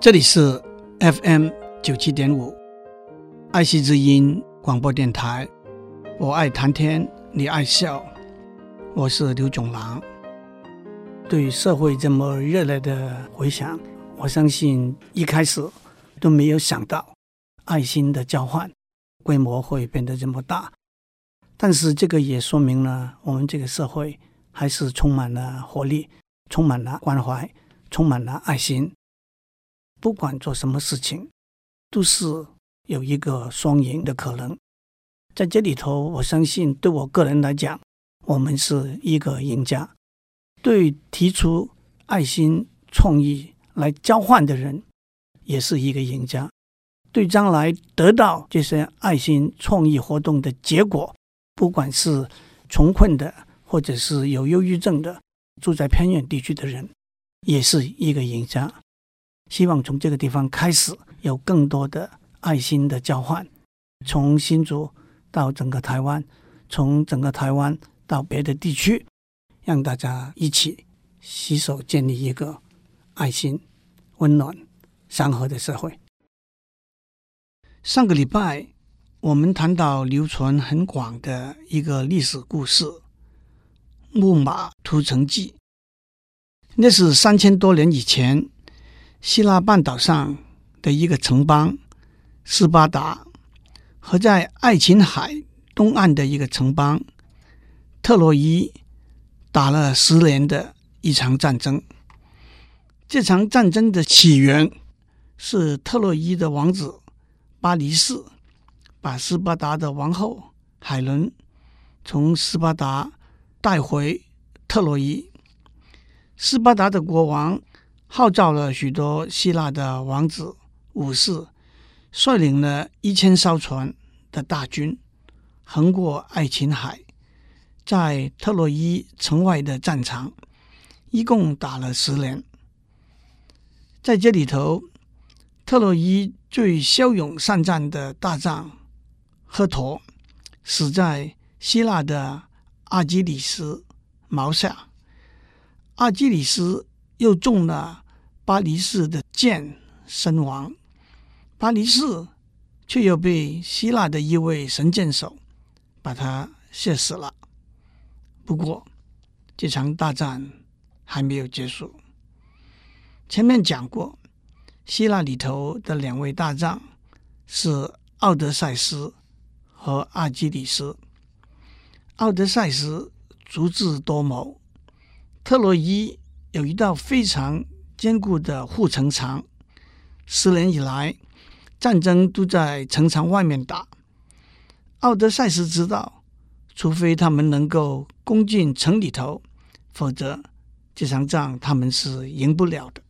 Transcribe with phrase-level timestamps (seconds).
[0.00, 0.58] 这里是
[1.00, 1.50] FM
[1.82, 2.56] 九七点五
[3.52, 5.46] 爱惜之音广播电台，
[6.18, 8.02] 我爱谈天，你爱笑，
[8.96, 10.00] 我是刘炯郎。
[11.28, 13.78] 对社会这么热烈的回响，
[14.16, 15.62] 我相信一开始
[16.18, 17.06] 都没有想到
[17.66, 18.72] 爱心的交换
[19.22, 20.72] 规模会变得这么大。
[21.58, 24.18] 但是这个也说明了我们这个社会
[24.50, 26.08] 还是充满了活力，
[26.48, 27.50] 充满了关怀，
[27.90, 28.90] 充满了爱心。
[30.00, 31.28] 不管做什么事情，
[31.90, 32.46] 都是
[32.88, 34.56] 有一个双赢的可能。
[35.34, 37.78] 在这里头，我相信对我个人来讲，
[38.26, 39.88] 我们是一个赢家。
[40.62, 41.70] 对提出
[42.06, 44.82] 爱心创意来交换的人，
[45.44, 46.50] 也是一个赢家。
[47.12, 51.14] 对将来得到这些爱心创意活动的结果，
[51.54, 52.28] 不管是
[52.68, 55.20] 穷困的，或者是有忧郁症的，
[55.60, 56.88] 住在偏远地区的人，
[57.46, 58.72] 也是一个赢家。
[59.50, 63.46] 希望从这个地方开始，有更多的爱心的交换，
[64.06, 64.88] 从新竹
[65.32, 66.24] 到整个台湾，
[66.68, 69.04] 从整个台湾到别的地区，
[69.64, 70.86] 让大家一起
[71.20, 72.62] 携手建立一个
[73.14, 73.60] 爱心、
[74.18, 74.56] 温暖、
[75.08, 75.98] 祥和的社会。
[77.82, 78.68] 上个礼拜，
[79.18, 82.84] 我们谈到流传很广的一个历史故事
[84.12, 85.48] 《木马屠城记》，
[86.76, 88.48] 那是三千多年以前。
[89.20, 90.38] 希腊半岛上
[90.80, 91.76] 的一个城邦
[92.42, 93.26] 斯巴达
[93.98, 95.42] 和在爱琴海
[95.74, 97.02] 东岸的一个城邦
[98.00, 98.72] 特洛伊
[99.52, 101.82] 打了十年的一场战争。
[103.06, 104.70] 这场战争的起源
[105.36, 107.00] 是特洛伊的王子
[107.60, 108.14] 巴黎士
[109.02, 111.30] 把斯巴达的王后海伦
[112.06, 113.12] 从斯巴达
[113.60, 114.22] 带回
[114.66, 115.30] 特洛伊。
[116.38, 117.60] 斯巴达的国王。
[118.12, 120.56] 号召了许多希腊的王子、
[120.94, 121.46] 武士，
[122.10, 123.94] 率领了一千艘船
[124.32, 124.98] 的大军，
[125.62, 127.02] 横过爱琴海，
[127.86, 130.32] 在特洛伊城外的战场，
[131.10, 132.42] 一共打了十年。
[134.02, 134.82] 在这里头，
[135.64, 138.72] 特洛伊最骁勇善战的大将
[139.46, 140.02] 赫陀
[140.64, 142.42] 死在希腊的
[142.86, 143.84] 阿基里斯
[144.26, 144.88] 矛下，
[145.94, 146.88] 阿基里斯
[147.18, 147.98] 又中了。
[148.50, 149.76] 巴黎市的剑
[150.08, 150.74] 身亡，
[151.56, 152.26] 巴黎市
[152.88, 155.36] 却又被希腊的一位神箭手
[156.02, 157.32] 把他射死了。
[158.44, 158.84] 不过，
[159.56, 160.50] 这场大战
[161.04, 161.94] 还没有结束。
[163.28, 164.18] 前面讲过，
[164.84, 166.82] 希腊里头的两位大将
[167.46, 169.14] 是奥德赛斯
[169.72, 170.96] 和阿基里斯。
[172.16, 173.12] 奥德赛斯
[173.46, 174.60] 足智多谋，
[175.44, 176.18] 特洛伊
[176.50, 177.64] 有一道非常
[178.00, 179.44] 坚固的护城墙，
[180.24, 181.14] 十年以来，
[181.78, 183.86] 战争都在城墙外面打。
[185.00, 186.22] 奥德赛斯知道，
[186.74, 189.42] 除非他们能够攻进城里头，
[189.92, 190.42] 否则
[190.94, 193.02] 这场仗他们是赢不了的。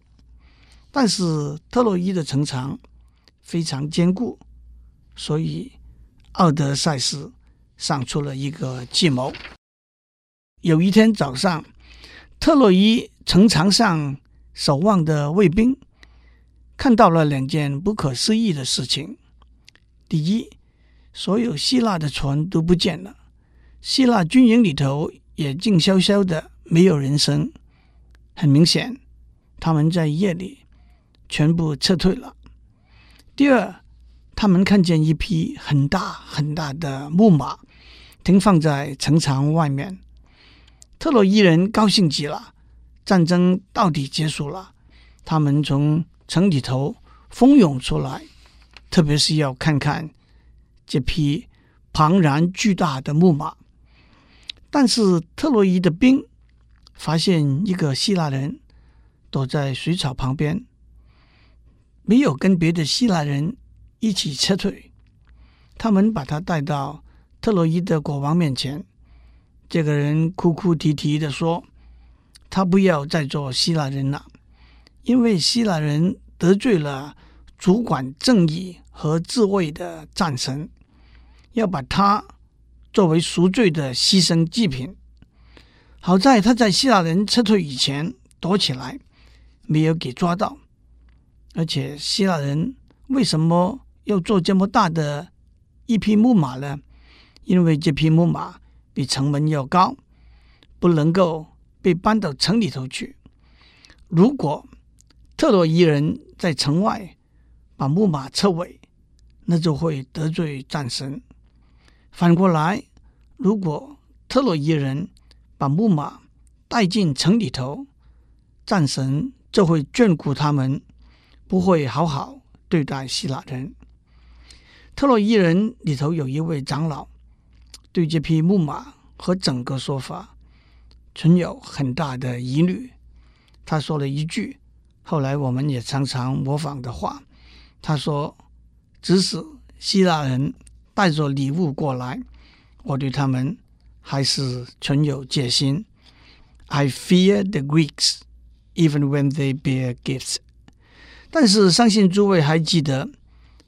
[0.91, 2.77] 但是特洛伊的城墙
[3.43, 4.41] 非常坚固，
[5.15, 5.71] 所以
[6.33, 7.31] 奥德赛斯
[7.77, 9.33] 想出了一个计谋。
[10.63, 11.65] 有一天早上，
[12.41, 14.17] 特洛伊城墙上。
[14.53, 15.77] 守望的卫兵
[16.77, 19.17] 看到了两件不可思议的事情：
[20.09, 20.51] 第一，
[21.13, 23.17] 所有希腊的船都不见了，
[23.81, 27.53] 希腊军营里头也静悄悄的，没有人声。
[28.35, 28.99] 很明显，
[29.59, 30.61] 他们在夜里
[31.29, 32.35] 全部撤退了。
[33.37, 33.83] 第二，
[34.35, 37.59] 他们看见一匹很大很大的木马
[38.25, 39.99] 停放在城墙外面，
[40.99, 42.55] 特洛伊人高兴极了。
[43.05, 44.73] 战争到底结束了，
[45.25, 46.97] 他们从城里头
[47.29, 48.23] 蜂拥出来，
[48.91, 50.11] 特别是要看看
[50.87, 51.49] 这匹
[51.93, 53.57] 庞然巨大的木马。
[54.71, 56.25] 但是特洛伊的兵
[56.95, 58.61] 发现一个希腊人
[59.31, 60.65] 躲在水草旁边，
[62.03, 63.57] 没有跟别的希腊人
[63.99, 64.93] 一起撤退。
[65.77, 67.03] 他们把他带到
[67.41, 68.85] 特洛伊的国王面前，
[69.69, 71.65] 这个人哭哭啼啼地说。
[72.51, 74.27] 他不要再做希腊人了，
[75.05, 77.17] 因为希腊人得罪了
[77.57, 80.69] 主管正义和智慧的战神，
[81.53, 82.25] 要把他
[82.93, 84.97] 作为赎罪的牺牲祭品。
[86.01, 88.99] 好在他在希腊人撤退以前躲起来，
[89.67, 90.57] 没有给抓到。
[91.55, 92.75] 而且希腊人
[93.07, 95.29] 为什么要做这么大的
[95.87, 96.81] 一匹木马呢？
[97.45, 98.57] 因为这匹木马
[98.93, 99.95] 比城门要高，
[100.81, 101.47] 不能够。
[101.83, 103.17] 被搬到城里头去。
[104.09, 104.67] 如果
[105.37, 107.17] 特洛伊人在城外
[107.77, 108.81] 把木马撤尾，
[109.45, 111.23] 那就会得罪战神。
[112.13, 112.83] 反过来，
[113.37, 113.97] 如果
[114.29, 115.09] 特洛伊人
[115.57, 116.21] 把木马
[116.69, 117.87] 带进城里头，
[118.67, 120.81] 战神就会眷顾他们，
[121.49, 123.75] 不会好好对待希腊人。
[124.95, 127.09] 特洛伊人里头有一位长老，
[127.91, 130.37] 对这匹木马和整个说法
[131.15, 132.91] 存有很大的疑虑。
[133.65, 134.59] 他说了一句。
[135.03, 137.23] 后来我们也常常模仿的话，
[137.83, 138.37] 他说
[139.03, 139.45] ：“即使
[139.81, 140.55] 希腊人
[140.95, 142.21] 带着礼物过来，
[142.85, 143.57] 我对他们
[144.01, 145.85] 还是存有戒心。
[146.67, 148.19] I fear the Greeks
[148.77, 150.37] even when they bear gifts。”
[151.33, 153.09] 但是相信诸位还记得，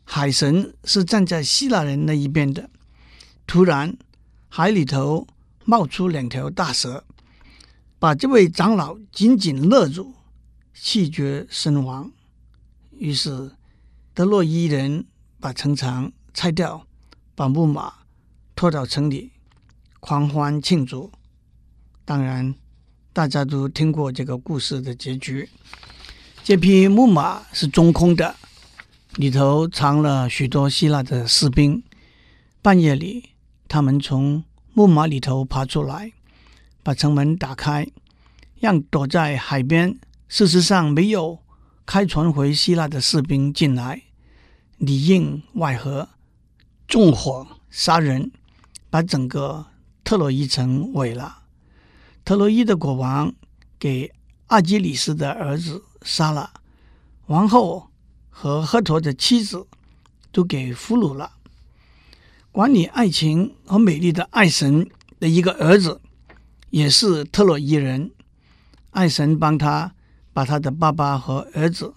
[0.04, 2.70] 海神是站在希腊人那一边的。
[3.48, 3.96] 突然，
[4.48, 5.26] 海里头
[5.64, 7.04] 冒出两条大蛇，
[8.02, 10.12] 把这位长老紧紧勒住。
[10.74, 12.10] 气绝身亡。
[12.90, 13.52] 于是
[14.12, 15.06] 德洛伊人
[15.38, 16.84] 把城墙拆掉，
[17.36, 17.92] 把木马
[18.56, 19.30] 拖到城里，
[20.00, 21.12] 狂欢庆祝。
[22.04, 22.52] 当然，
[23.12, 25.48] 大家都听过这个故事的结局。
[26.42, 28.34] 这匹木马是中空的，
[29.14, 31.80] 里头藏了许多希腊的士兵。
[32.60, 33.30] 半夜里，
[33.68, 36.10] 他们从木马里头爬出来，
[36.82, 37.86] 把城门打开，
[38.58, 39.98] 让躲在海边。
[40.28, 41.38] 事实上，没有
[41.86, 44.02] 开船回希腊的士兵进来，
[44.78, 46.08] 里应外合，
[46.88, 48.32] 纵火杀人，
[48.90, 49.66] 把整个
[50.02, 51.38] 特洛伊城毁了。
[52.24, 53.32] 特洛伊的国王
[53.78, 54.12] 给
[54.48, 56.52] 阿基里斯的儿子杀了，
[57.26, 57.88] 王后
[58.28, 59.66] 和赫陀的妻子
[60.30, 61.32] 都给俘虏了。
[62.50, 66.01] 管理爱情和美丽的爱神的一个儿子，
[66.72, 68.10] 也是特洛伊人，
[68.90, 69.94] 爱神帮他。
[70.34, 71.92] 把他的爸爸和儿子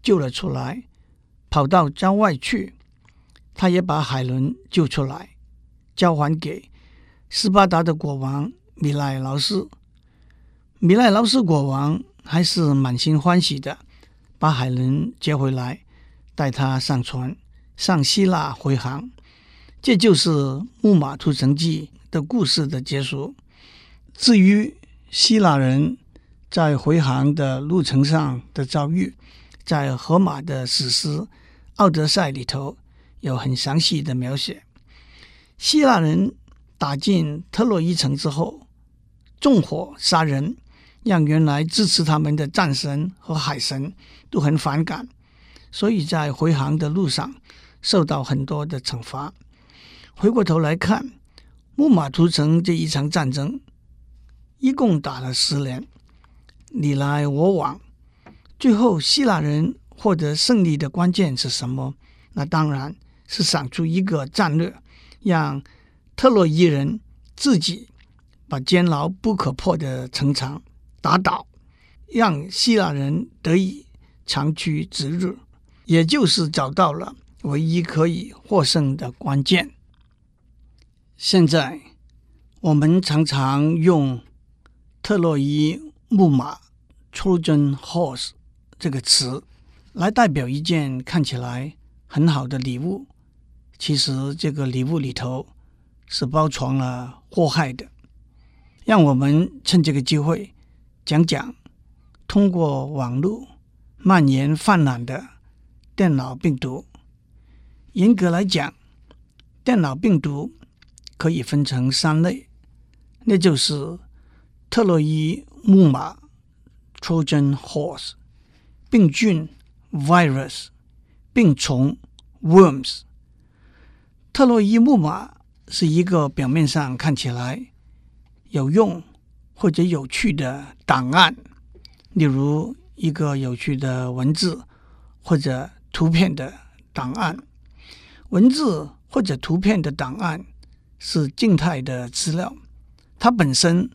[0.00, 0.84] 救了出来，
[1.50, 2.74] 跑到郊外去。
[3.52, 5.30] 他也把海伦救出来，
[5.96, 6.70] 交还给
[7.28, 9.68] 斯巴达的国王米赖劳斯。
[10.78, 13.76] 米赖劳斯国王还是满心欢喜的，
[14.38, 15.80] 把海伦接回来，
[16.36, 17.34] 带他上船，
[17.76, 19.10] 上希腊回航。
[19.82, 20.30] 这就是
[20.80, 23.34] 《木马屠城记》的故事的结束。
[24.14, 24.76] 至于
[25.10, 25.96] 希腊人，
[26.50, 29.14] 在回航的路程上的遭遇，
[29.64, 31.08] 在荷马的史诗
[31.76, 32.76] 《奥德赛》里头
[33.20, 34.62] 有很详细的描写。
[35.56, 36.34] 希腊人
[36.76, 38.66] 打进特洛伊城之后，
[39.40, 40.56] 纵火杀人，
[41.02, 43.92] 让原来支持他们的战神和海神
[44.30, 45.08] 都很反感，
[45.70, 47.34] 所以在回航的路上
[47.80, 49.32] 受到很多的惩罚。
[50.14, 51.10] 回过头来看，
[51.74, 53.60] 木马屠城这一场战争，
[54.60, 55.86] 一共打了十年。
[56.68, 57.80] 你来我往，
[58.58, 61.94] 最后希腊人获得胜利的关键是什么？
[62.34, 62.94] 那当然
[63.26, 64.72] 是想出一个战略，
[65.22, 65.60] 让
[66.14, 67.00] 特洛伊人
[67.34, 67.88] 自己
[68.48, 70.62] 把坚牢不可破的城墙
[71.00, 71.46] 打倒，
[72.06, 73.84] 让希腊人得以
[74.26, 75.36] 长驱直入，
[75.86, 79.70] 也就是找到了唯一可以获胜的关键。
[81.16, 81.80] 现在
[82.60, 84.22] 我们常常用
[85.02, 85.80] 特洛伊。
[86.12, 86.58] 木马
[87.12, 88.30] （Trojan Horse）
[88.80, 89.44] 这个词
[89.92, 91.76] 来代表一件看起来
[92.08, 93.06] 很好的礼物，
[93.78, 95.46] 其实这个礼物里头
[96.08, 97.86] 是包藏了祸害的。
[98.84, 100.52] 让我们趁这个机会
[101.04, 101.54] 讲讲
[102.26, 103.46] 通过网络
[103.98, 105.24] 蔓延泛滥的
[105.94, 106.84] 电脑病毒。
[107.92, 108.74] 严格来讲，
[109.62, 110.52] 电脑病毒
[111.16, 112.48] 可以分成三类，
[113.26, 113.96] 那就是
[114.70, 115.44] 特洛伊。
[115.62, 116.16] 木马
[117.02, 118.12] （Trojan Horse）、
[118.88, 119.46] 病菌
[119.92, 120.68] （Virus）、
[121.34, 121.98] 病虫
[122.42, 123.02] （Worms）。
[124.32, 125.34] 特洛伊木马
[125.68, 127.66] 是一个表面上看起来
[128.48, 129.02] 有用
[129.52, 131.36] 或者有趣的档案，
[132.14, 134.62] 例如一个有趣的文字
[135.20, 136.54] 或者图片的
[136.94, 137.36] 档案。
[138.30, 140.42] 文字或者图片的档案
[140.98, 142.56] 是静态的资料，
[143.18, 143.90] 它本身。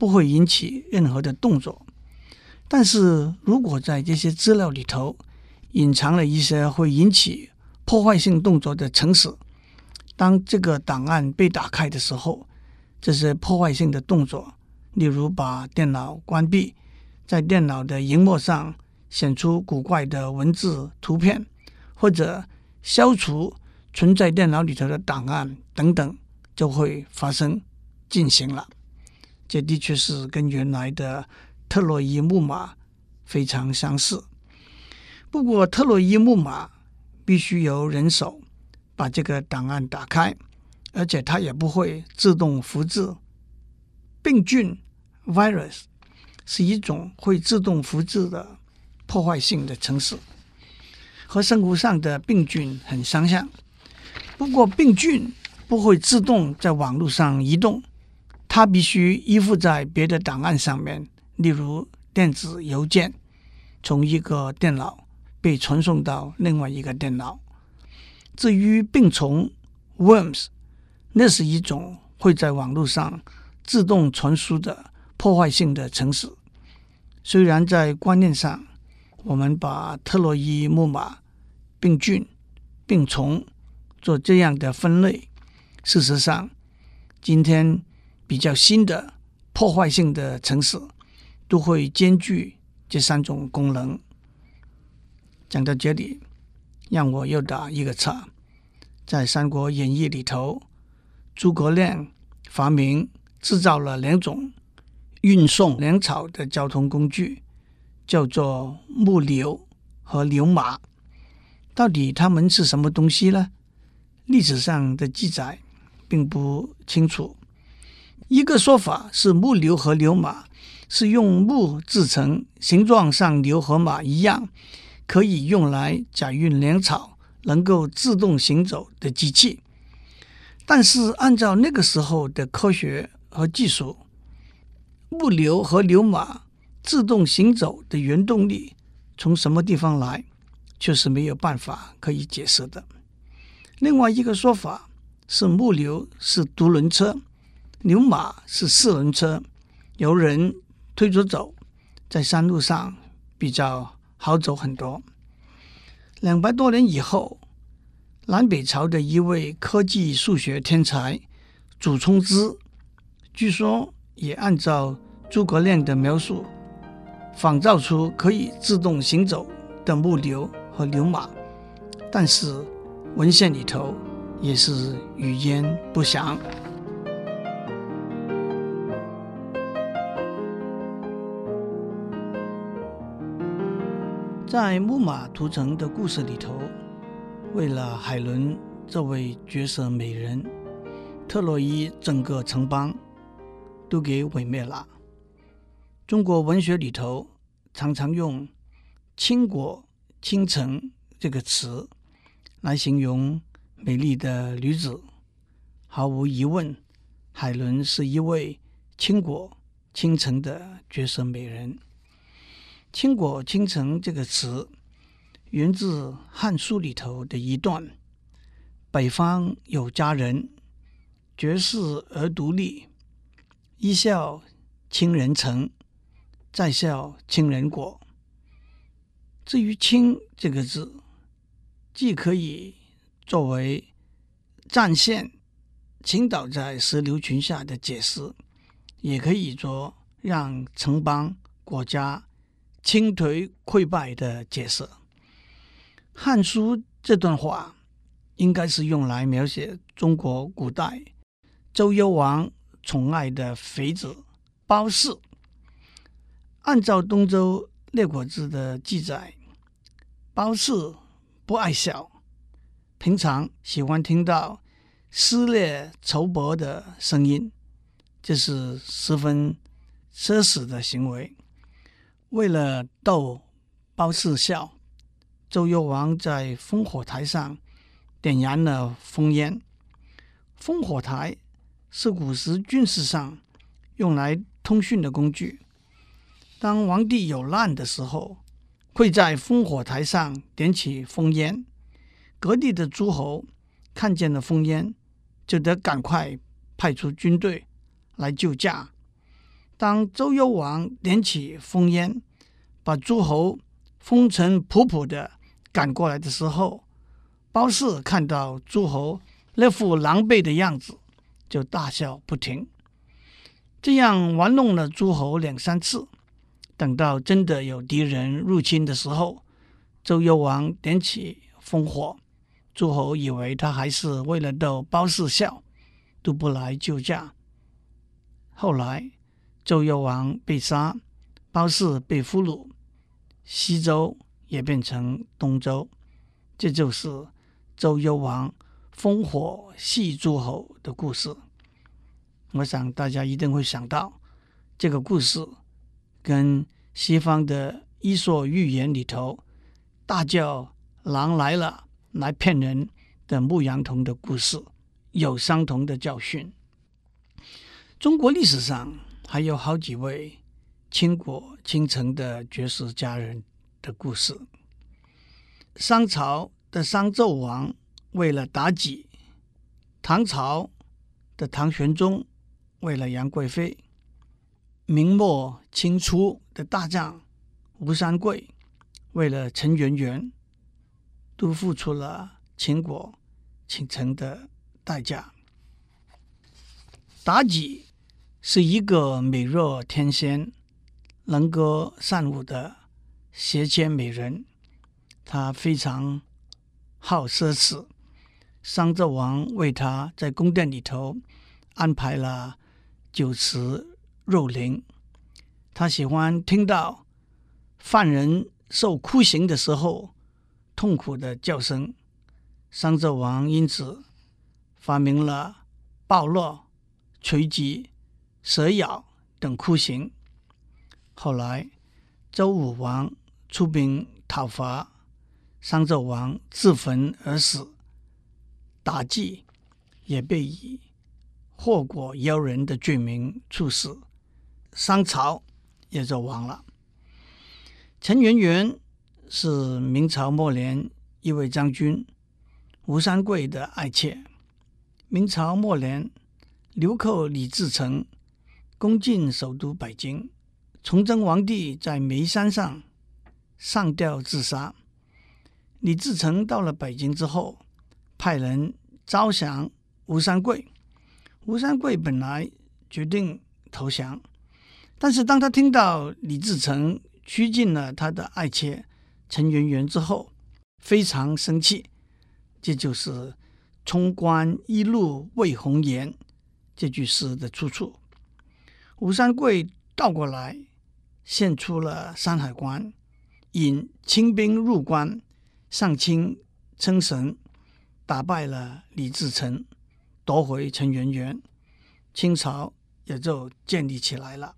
[0.00, 1.84] 不会引起任何的动作，
[2.66, 5.14] 但是如果在这些资料里头
[5.72, 7.50] 隐藏了一些会引起
[7.84, 9.30] 破坏性动作的程式，
[10.16, 12.46] 当这个档案被打开的时候，
[12.98, 14.54] 这些破坏性的动作，
[14.94, 16.74] 例如把电脑关闭，
[17.26, 18.74] 在电脑的荧幕上
[19.10, 21.44] 显出古怪的文字、图片，
[21.94, 22.42] 或者
[22.82, 23.54] 消除
[23.92, 26.16] 存在电脑里头的档案等等，
[26.56, 27.60] 就会发生
[28.08, 28.66] 进行了。
[29.50, 31.28] 这的确是跟原来的
[31.68, 32.74] 特洛伊木马
[33.24, 34.22] 非常相似。
[35.28, 36.70] 不过，特洛伊木马
[37.24, 38.40] 必须由人手
[38.94, 40.32] 把这个档案打开，
[40.92, 43.12] 而且它也不会自动复制。
[44.22, 44.78] 病菌
[45.26, 45.80] （virus）
[46.46, 48.56] 是一种会自动复制的
[49.06, 50.16] 破坏性的程式，
[51.26, 53.48] 和生活上的病菌很相像。
[54.38, 55.34] 不过，病菌
[55.66, 57.82] 不会自动在网络上移动，
[58.52, 63.14] 它必须依附在别的档案上面，例如电子邮件，
[63.80, 65.06] 从一个电脑
[65.40, 67.38] 被传送到另外一个电脑。
[68.34, 69.48] 至于病虫
[69.98, 70.46] （worms），
[71.12, 73.22] 那是一种会在网络上
[73.62, 76.28] 自动传输的破坏性的程式。
[77.22, 78.66] 虽然在观念上，
[79.22, 81.18] 我们把特洛伊木马、
[81.78, 82.26] 病菌、
[82.84, 83.46] 病虫
[84.02, 85.28] 做这样的分类，
[85.84, 86.50] 事实上，
[87.22, 87.80] 今天
[88.30, 89.12] 比较新的
[89.52, 90.80] 破坏性的城市
[91.48, 92.58] 都会兼具
[92.88, 93.98] 这三种功能。
[95.48, 96.20] 讲到这里，
[96.90, 98.28] 让我又打一个岔。
[99.04, 100.62] 在《三国演义》里头，
[101.34, 102.06] 诸葛亮
[102.48, 103.08] 发明
[103.40, 104.52] 制造了两种
[105.22, 107.42] 运送粮草的交通工具，
[108.06, 109.66] 叫做木牛
[110.04, 110.78] 和牛马。
[111.74, 113.50] 到底它们是什么东西呢？
[114.26, 115.58] 历史上的记载
[116.06, 117.34] 并不清楚。
[118.30, 120.44] 一个说法是木牛和牛马
[120.88, 124.48] 是用木制成，形状像牛和马一样，
[125.08, 129.58] 可以用来载运粮草，能够自动行走的机器。
[130.64, 133.96] 但是按照那个时候的科学和技术，
[135.08, 136.42] 木牛和牛马
[136.84, 138.76] 自动行走的原动力
[139.18, 140.24] 从什么地方来，
[140.78, 142.84] 却是没有办法可以解释的。
[143.80, 144.88] 另外一个说法
[145.26, 147.16] 是木牛是独轮车，
[147.82, 149.42] 牛马是四轮车，
[149.96, 150.54] 由人
[150.94, 151.54] 推着走，
[152.08, 152.94] 在山路上
[153.38, 155.02] 比较好走很多。
[156.20, 157.38] 两百多年以后，
[158.26, 161.18] 南北朝的一位科技数学天才
[161.78, 162.56] 祖冲之，
[163.32, 164.96] 据说也按照
[165.30, 166.44] 诸葛亮的描述，
[167.34, 169.46] 仿造出可以自动行走
[169.84, 171.28] 的木牛和牛马，
[172.12, 172.64] 但是。
[173.16, 173.92] 文献里头
[174.40, 176.38] 也是语焉不详。
[184.50, 186.58] 在木马屠城的故事里头，
[187.54, 190.44] 为了海伦这位绝色美人，
[191.28, 192.92] 特洛伊整个城邦
[193.88, 194.84] 都给毁灭了。
[196.04, 197.24] 中国文学里头
[197.72, 198.48] 常常用
[199.16, 199.84] “倾国
[200.20, 201.88] 倾城”这个词。
[202.62, 203.40] 来形容
[203.76, 205.00] 美丽的女子，
[205.86, 206.74] 毫无疑问，
[207.30, 208.58] 海伦是一位
[208.98, 209.56] 倾国
[209.94, 211.78] 倾城的绝色美人。
[212.92, 214.68] 倾国倾城这个词
[215.50, 217.96] 源自《汉书》里头的一段
[218.90, 220.50] ：“北方有佳人，
[221.36, 221.78] 绝世
[222.10, 222.88] 而独立，
[223.78, 224.42] 一笑
[224.90, 225.70] 倾人城，
[226.52, 228.00] 再笑倾人国。”
[229.46, 230.96] 至于“倾”这个字，
[231.94, 232.74] 既可以
[233.24, 233.92] 作为
[234.68, 235.30] 战线
[236.02, 238.32] 倾倒在石榴裙下的解释，
[239.00, 242.26] 也可以做让城邦国家
[242.82, 244.84] 倾颓溃败的解释。
[246.12, 247.74] 《汉书》这段话
[248.36, 251.02] 应该是用来描写中国古代
[251.72, 252.50] 周幽王
[252.82, 254.16] 宠爱的妃子
[254.66, 255.20] 褒姒。
[256.62, 259.34] 按照东周列国志的记载，
[260.34, 260.96] 褒姒。
[261.46, 262.08] 不爱笑，
[262.96, 264.62] 平常喜欢听到
[265.10, 267.50] 撕裂绸帛的声音，
[268.22, 269.56] 这是十分
[270.14, 271.34] 奢侈的行为。
[272.30, 273.40] 为了逗
[273.96, 274.72] 褒姒笑，
[275.48, 277.58] 周幽王在烽火台上
[278.22, 279.60] 点燃了烽烟。
[280.62, 281.36] 烽火台
[281.90, 283.38] 是古时军事上
[283.96, 285.58] 用来通讯的工具。
[286.60, 288.36] 当皇帝有难的时候，
[288.92, 291.66] 会在烽火台上点起烽烟，
[292.38, 293.44] 各地的诸侯
[293.92, 294.94] 看见了烽烟，
[295.48, 296.38] 就得赶快
[296.76, 297.66] 派出军队
[298.14, 298.90] 来救驾。
[299.80, 302.20] 当周幽王点起烽烟，
[302.84, 303.58] 把诸侯
[303.98, 305.30] 风尘仆仆的
[305.72, 306.84] 赶过来的时候，
[307.50, 309.22] 褒姒看到诸侯
[309.54, 310.98] 那副狼狈的样子，
[311.48, 312.68] 就大笑不停。
[313.80, 316.06] 这样玩弄了诸侯两三次。
[316.76, 319.42] 等到真的有敌人入侵的时候，
[320.04, 322.18] 周幽王点起烽火，
[322.74, 325.62] 诸侯以为他还是为了逗褒姒笑，
[326.20, 327.32] 都不来救驾。
[328.52, 329.10] 后来
[329.64, 330.96] 周幽王被杀，
[331.52, 332.68] 褒姒被俘虏，
[333.44, 334.16] 西周
[334.48, 335.88] 也变成东周，
[336.56, 337.26] 这就是
[337.76, 338.54] 周幽王
[338.96, 341.34] 烽火戏诸侯的故事。
[342.52, 344.20] 我想大家一定会想到，
[344.76, 345.46] 这个故事
[346.22, 349.38] 跟西方的伊索寓言里头
[350.04, 350.74] 大叫
[351.04, 352.88] 狼来了来骗人
[353.28, 354.60] 的牧羊童的故事
[355.12, 356.52] 有相同的教训。
[357.98, 358.92] 中国历史上
[359.32, 360.40] 还有好几位
[360.90, 363.44] 倾国倾城的绝世佳人
[363.80, 364.36] 的故事。
[365.76, 367.72] 商朝的商纣王
[368.10, 369.06] 为了妲己，
[370.02, 370.68] 唐朝
[371.36, 372.26] 的唐玄宗
[372.80, 373.78] 为了杨贵妃，
[374.86, 377.22] 明末清初的大将
[377.78, 378.48] 吴三桂
[379.12, 380.32] 为了陈圆圆，
[381.36, 383.16] 都付出了倾国
[383.68, 384.48] 倾城的
[384.82, 385.32] 代价。
[387.24, 387.86] 妲己
[388.42, 390.50] 是一个美若天仙、
[391.24, 392.76] 能歌善舞的
[393.32, 394.46] 邪纤美人，
[395.26, 396.22] 她非常
[396.98, 397.86] 好奢侈。
[398.62, 401.16] 商纣王为她在宫殿里头
[401.74, 402.56] 安排了
[403.12, 403.86] 酒池
[404.24, 404.82] 肉林，
[405.74, 407.04] 她喜欢听到
[407.78, 410.14] 犯人受酷刑的时候
[410.74, 411.92] 痛苦的叫声。
[412.70, 414.02] 商纣王因此
[414.76, 415.64] 发明了
[416.06, 416.68] 暴落、
[417.20, 417.90] 锤击。
[418.42, 419.04] 蛇咬
[419.38, 420.10] 等酷刑。
[421.14, 421.68] 后来，
[422.32, 423.12] 周武王
[423.48, 424.90] 出兵讨伐，
[425.60, 427.72] 商纣王自焚而死，
[428.82, 429.44] 妲己
[430.06, 430.80] 也被以
[431.50, 434.00] 祸国妖人的罪名处死，
[434.72, 435.42] 商朝
[435.90, 436.64] 也就亡了。
[438.00, 438.78] 陈圆圆
[439.28, 442.06] 是明朝末年一位将军
[442.86, 444.24] 吴三桂的爱妾。
[445.08, 446.10] 明朝末年，
[446.72, 448.06] 流寇李自成。
[448.80, 450.30] 攻进首都北京，
[450.82, 452.82] 崇祯皇帝在煤山上
[453.58, 454.74] 上吊自杀。
[455.80, 457.58] 李自成到了北京之后，
[458.16, 458.72] 派人
[459.04, 459.70] 招降
[460.06, 460.66] 吴三桂。
[461.44, 462.50] 吴三桂本来
[462.88, 464.18] 决定投降，
[464.98, 468.86] 但是当他听到李自成拘禁了他的爱妾
[469.28, 470.32] 陈圆圆之后，
[470.78, 471.84] 非常生气。
[472.62, 473.34] 这就是
[473.84, 476.14] “冲冠一怒为红颜”
[476.74, 477.94] 这句诗的出处。
[479.00, 480.58] 吴三桂倒过来，
[481.24, 482.92] 献出了山海关，
[483.52, 485.22] 引清兵入关，
[485.70, 486.38] 上清
[486.78, 487.34] 称神，
[488.04, 489.64] 打败了李自成，
[490.26, 491.40] 夺回陈圆圆，
[492.12, 494.54] 清朝也就建立起来了。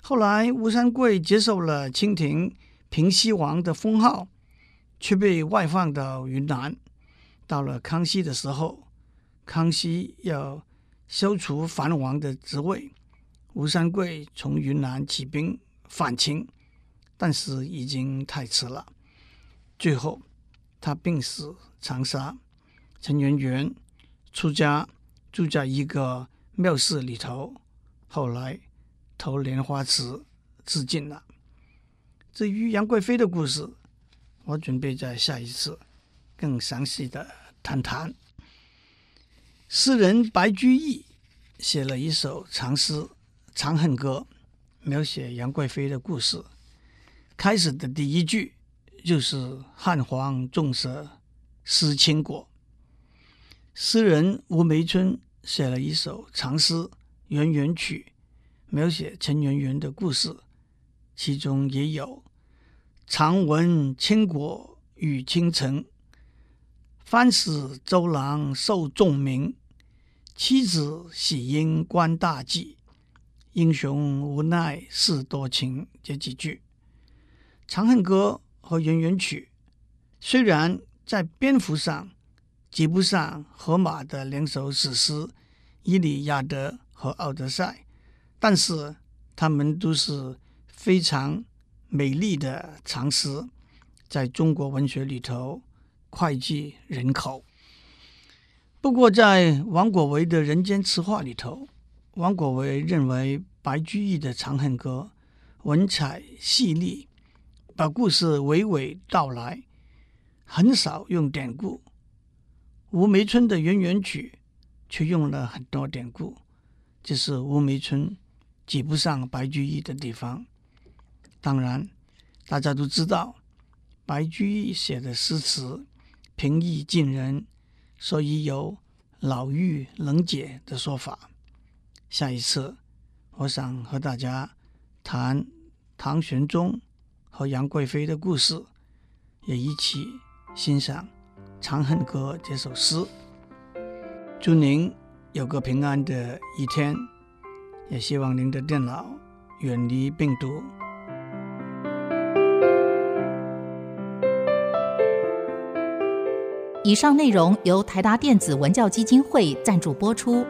[0.00, 2.56] 后来，吴三桂接受了清廷
[2.88, 4.28] 平西王的封号，
[4.98, 6.74] 却被外放到云南。
[7.46, 8.88] 到了康熙的时候，
[9.44, 10.64] 康熙要
[11.06, 12.94] 消除藩王的职位。
[13.54, 16.48] 吴三桂从云南起兵反清，
[17.18, 18.86] 但是已经太迟了。
[19.78, 20.22] 最后，
[20.80, 22.36] 他病死长沙。
[23.00, 23.74] 陈圆圆
[24.32, 24.88] 出家
[25.30, 27.54] 住在一个庙寺里头，
[28.06, 28.60] 后来
[29.18, 30.22] 投莲花池
[30.64, 31.24] 自尽了。
[32.32, 33.68] 至于杨贵妃的故事，
[34.44, 35.78] 我准备在下一次
[36.36, 37.28] 更详细的
[37.62, 38.14] 谈谈。
[39.68, 41.04] 诗人白居易
[41.58, 42.94] 写了一首长诗。
[43.54, 44.26] 《长恨歌》
[44.80, 46.42] 描写杨贵妃的故事，
[47.36, 48.54] 开始的第一句
[49.04, 51.20] 就是“汉皇重色
[51.62, 52.48] 思倾国”。
[53.74, 56.74] 诗人吴梅村写了一首长诗
[57.28, 58.06] 《圆圆曲》，
[58.68, 60.34] 描写陈圆圆的故事，
[61.14, 62.24] 其中也有
[63.06, 65.84] “常闻倾国与倾城，
[67.04, 69.54] 翻使周郎受重名，
[70.34, 72.78] 妻子喜因观大计。”
[73.54, 76.62] 英雄无奈事多情，这几句
[77.68, 79.50] 《长恨歌》和《圆圆曲》
[80.20, 82.10] 虽然在篇幅上
[82.70, 85.12] 及不上荷马的两首史诗
[85.82, 87.84] 《伊里亚德》和《奥德赛》，
[88.38, 88.96] 但是
[89.36, 90.38] 他们都是
[90.68, 91.44] 非常
[91.88, 93.46] 美丽的长诗，
[94.08, 95.60] 在中国文学里头
[96.08, 97.44] 脍炙人口。
[98.80, 101.68] 不过，在王国维的《人间词话》里头。
[102.16, 105.12] 王国维认为白居易的《长恨歌》
[105.62, 107.08] 文采细腻，
[107.74, 109.62] 把故事娓娓道来，
[110.44, 111.80] 很少用典故。
[112.90, 114.34] 吴梅村的《圆圆曲》
[114.90, 116.36] 却用了很多典故，
[117.02, 118.14] 这是吴梅村
[118.66, 120.44] 挤不上白居易的地方。
[121.40, 121.88] 当然，
[122.46, 123.36] 大家都知道，
[124.04, 125.86] 白居易写的诗词
[126.36, 127.46] 平易近人，
[127.98, 128.76] 所以有
[129.20, 131.30] “老妪能解”的说法。
[132.12, 132.76] 下一次，
[133.38, 134.50] 我想和大家
[135.02, 135.46] 谈
[135.96, 136.78] 唐玄宗
[137.30, 138.62] 和杨贵妃的故事，
[139.46, 140.06] 也一起
[140.54, 141.02] 欣赏
[141.58, 143.02] 《长恨歌》这首诗。
[144.38, 144.92] 祝您
[145.32, 146.94] 有个平安的一天，
[147.88, 149.06] 也希望您的电脑
[149.60, 150.62] 远离病毒。
[156.84, 160.44] 以上内容由台达电子文教基金会赞助播出。